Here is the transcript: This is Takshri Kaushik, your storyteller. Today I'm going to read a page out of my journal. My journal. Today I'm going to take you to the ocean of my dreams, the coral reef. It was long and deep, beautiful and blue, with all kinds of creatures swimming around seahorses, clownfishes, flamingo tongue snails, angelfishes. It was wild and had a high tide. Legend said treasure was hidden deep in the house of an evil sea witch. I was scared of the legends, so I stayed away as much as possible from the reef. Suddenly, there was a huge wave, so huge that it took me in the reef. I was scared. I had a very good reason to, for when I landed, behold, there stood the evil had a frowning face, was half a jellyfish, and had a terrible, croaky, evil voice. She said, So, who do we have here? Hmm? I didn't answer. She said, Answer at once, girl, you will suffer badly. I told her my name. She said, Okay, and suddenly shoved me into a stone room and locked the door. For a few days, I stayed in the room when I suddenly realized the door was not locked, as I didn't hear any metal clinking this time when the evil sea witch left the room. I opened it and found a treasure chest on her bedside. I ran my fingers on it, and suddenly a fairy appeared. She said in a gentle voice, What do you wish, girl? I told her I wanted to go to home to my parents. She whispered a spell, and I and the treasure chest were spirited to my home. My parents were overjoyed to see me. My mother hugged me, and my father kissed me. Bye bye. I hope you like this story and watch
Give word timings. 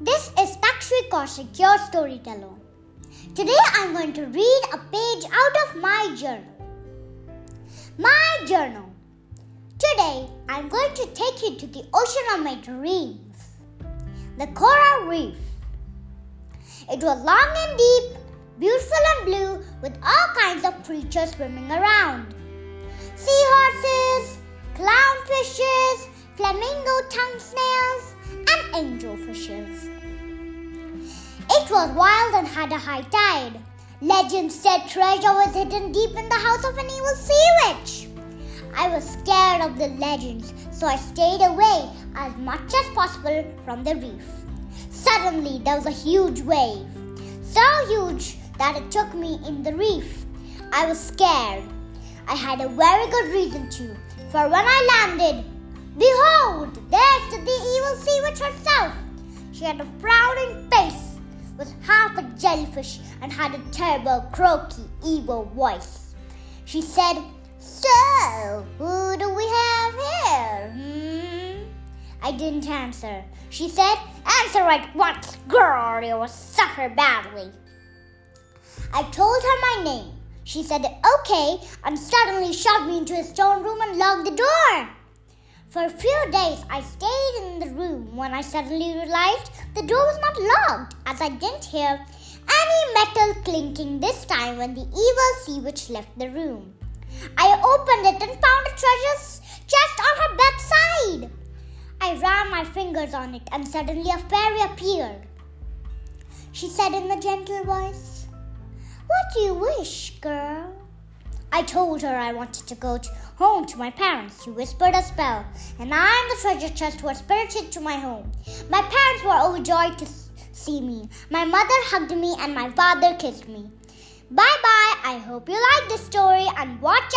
This 0.00 0.30
is 0.38 0.56
Takshri 0.58 1.08
Kaushik, 1.10 1.58
your 1.58 1.76
storyteller. 1.78 2.54
Today 3.34 3.58
I'm 3.74 3.92
going 3.92 4.12
to 4.12 4.26
read 4.26 4.62
a 4.72 4.78
page 4.78 5.24
out 5.24 5.56
of 5.62 5.80
my 5.82 6.14
journal. 6.16 6.54
My 7.98 8.38
journal. 8.46 8.88
Today 9.76 10.28
I'm 10.48 10.68
going 10.68 10.94
to 10.94 11.06
take 11.14 11.42
you 11.42 11.56
to 11.56 11.66
the 11.66 11.84
ocean 11.92 12.26
of 12.34 12.44
my 12.44 12.54
dreams, 12.54 13.36
the 14.38 14.46
coral 14.54 15.06
reef. 15.08 15.34
It 16.88 17.02
was 17.02 17.24
long 17.24 17.50
and 17.64 17.76
deep, 17.76 18.18
beautiful 18.60 19.04
and 19.16 19.26
blue, 19.26 19.64
with 19.82 19.98
all 20.04 20.28
kinds 20.36 20.64
of 20.64 20.84
creatures 20.84 21.32
swimming 21.32 21.72
around 21.72 22.32
seahorses, 23.16 24.38
clownfishes, 24.76 26.08
flamingo 26.36 27.00
tongue 27.10 27.40
snails, 27.40 28.15
angelfishes. 28.76 29.88
It 31.48 31.70
was 31.70 31.90
wild 31.96 32.34
and 32.34 32.46
had 32.46 32.72
a 32.72 32.78
high 32.78 33.02
tide. 33.02 33.58
Legend 34.02 34.52
said 34.52 34.86
treasure 34.86 35.32
was 35.32 35.54
hidden 35.54 35.92
deep 35.92 36.10
in 36.10 36.28
the 36.28 36.34
house 36.34 36.64
of 36.64 36.76
an 36.76 36.84
evil 36.84 37.16
sea 37.16 37.48
witch. 37.62 38.08
I 38.76 38.88
was 38.88 39.08
scared 39.08 39.62
of 39.62 39.78
the 39.78 39.88
legends, 39.98 40.52
so 40.70 40.86
I 40.86 40.96
stayed 40.96 41.40
away 41.40 41.88
as 42.16 42.36
much 42.36 42.74
as 42.74 42.94
possible 42.94 43.42
from 43.64 43.82
the 43.82 43.96
reef. 43.96 44.28
Suddenly, 44.90 45.62
there 45.64 45.76
was 45.76 45.86
a 45.86 46.02
huge 46.04 46.42
wave, 46.42 46.86
so 47.42 47.62
huge 47.88 48.36
that 48.58 48.76
it 48.76 48.90
took 48.90 49.14
me 49.14 49.40
in 49.46 49.62
the 49.62 49.74
reef. 49.74 50.26
I 50.72 50.84
was 50.84 51.00
scared. 51.00 51.64
I 52.28 52.34
had 52.34 52.60
a 52.60 52.68
very 52.68 53.10
good 53.10 53.32
reason 53.32 53.70
to, 53.70 53.96
for 54.30 54.48
when 54.48 54.66
I 54.76 55.06
landed, 55.06 55.44
behold, 55.96 56.74
there 56.90 57.16
stood 57.28 57.46
the 57.46 57.58
evil 57.74 57.95
had 59.66 59.80
a 59.80 60.00
frowning 60.00 60.70
face, 60.70 61.18
was 61.58 61.74
half 61.82 62.16
a 62.16 62.22
jellyfish, 62.38 63.00
and 63.20 63.32
had 63.32 63.52
a 63.52 63.58
terrible, 63.72 64.20
croaky, 64.32 64.84
evil 65.04 65.46
voice. 65.56 66.14
She 66.66 66.80
said, 66.80 67.14
So, 67.58 68.64
who 68.78 69.16
do 69.16 69.28
we 69.34 69.44
have 69.44 69.94
here? 69.94 70.70
Hmm? 70.70 71.64
I 72.22 72.30
didn't 72.30 72.68
answer. 72.68 73.24
She 73.50 73.68
said, 73.68 73.96
Answer 74.44 74.60
at 74.60 74.94
once, 74.94 75.36
girl, 75.48 76.00
you 76.00 76.14
will 76.14 76.28
suffer 76.28 76.88
badly. 76.88 77.50
I 78.94 79.02
told 79.10 79.42
her 79.42 79.60
my 79.60 79.82
name. 79.82 80.12
She 80.44 80.62
said, 80.62 80.84
Okay, 81.18 81.58
and 81.82 81.98
suddenly 81.98 82.52
shoved 82.52 82.86
me 82.86 82.98
into 82.98 83.14
a 83.14 83.24
stone 83.24 83.64
room 83.64 83.80
and 83.80 83.98
locked 83.98 84.26
the 84.26 84.36
door. 84.36 84.88
For 85.76 85.84
a 85.84 85.90
few 85.90 86.20
days, 86.32 86.64
I 86.70 86.80
stayed 86.80 87.34
in 87.42 87.58
the 87.58 87.74
room 87.74 88.16
when 88.16 88.32
I 88.32 88.40
suddenly 88.40 88.94
realized 88.94 89.50
the 89.74 89.82
door 89.82 90.06
was 90.06 90.18
not 90.22 90.40
locked, 90.40 90.94
as 91.04 91.20
I 91.20 91.28
didn't 91.28 91.66
hear 91.66 92.00
any 92.60 92.94
metal 92.94 93.42
clinking 93.42 94.00
this 94.00 94.24
time 94.24 94.56
when 94.56 94.72
the 94.72 94.88
evil 94.88 95.30
sea 95.42 95.60
witch 95.60 95.90
left 95.90 96.18
the 96.18 96.30
room. 96.30 96.72
I 97.36 97.48
opened 97.62 98.06
it 98.06 98.22
and 98.22 98.40
found 98.40 98.66
a 98.66 98.70
treasure 98.70 99.42
chest 99.66 100.00
on 100.00 100.14
her 100.22 100.36
bedside. 100.40 101.30
I 102.00 102.14
ran 102.22 102.50
my 102.50 102.64
fingers 102.64 103.12
on 103.12 103.34
it, 103.34 103.46
and 103.52 103.68
suddenly 103.68 104.10
a 104.10 104.16
fairy 104.30 104.62
appeared. 104.62 105.26
She 106.52 106.70
said 106.70 106.94
in 106.94 107.10
a 107.10 107.20
gentle 107.20 107.64
voice, 107.64 108.28
What 109.08 109.26
do 109.34 109.40
you 109.40 109.52
wish, 109.52 110.18
girl? 110.22 110.55
I 111.56 111.62
told 111.62 112.02
her 112.02 112.14
I 112.14 112.34
wanted 112.34 112.66
to 112.66 112.74
go 112.74 112.98
to 112.98 113.08
home 113.36 113.64
to 113.64 113.78
my 113.78 113.90
parents. 113.90 114.44
She 114.44 114.50
whispered 114.50 114.92
a 114.94 115.00
spell, 115.02 115.42
and 115.78 115.94
I 115.94 116.06
and 116.20 116.30
the 116.30 116.42
treasure 116.42 116.74
chest 116.74 117.02
were 117.02 117.14
spirited 117.14 117.72
to 117.72 117.80
my 117.80 117.96
home. 117.96 118.30
My 118.68 118.82
parents 118.82 119.24
were 119.24 119.40
overjoyed 119.40 119.96
to 119.96 120.06
see 120.52 120.82
me. 120.82 121.08
My 121.30 121.46
mother 121.46 121.80
hugged 121.88 122.14
me, 122.14 122.36
and 122.40 122.54
my 122.54 122.68
father 122.72 123.14
kissed 123.14 123.48
me. 123.48 123.70
Bye 124.30 124.58
bye. 124.62 124.96
I 125.12 125.18
hope 125.26 125.48
you 125.48 125.54
like 125.54 125.88
this 125.88 126.04
story 126.04 126.46
and 126.58 126.78
watch 126.82 127.14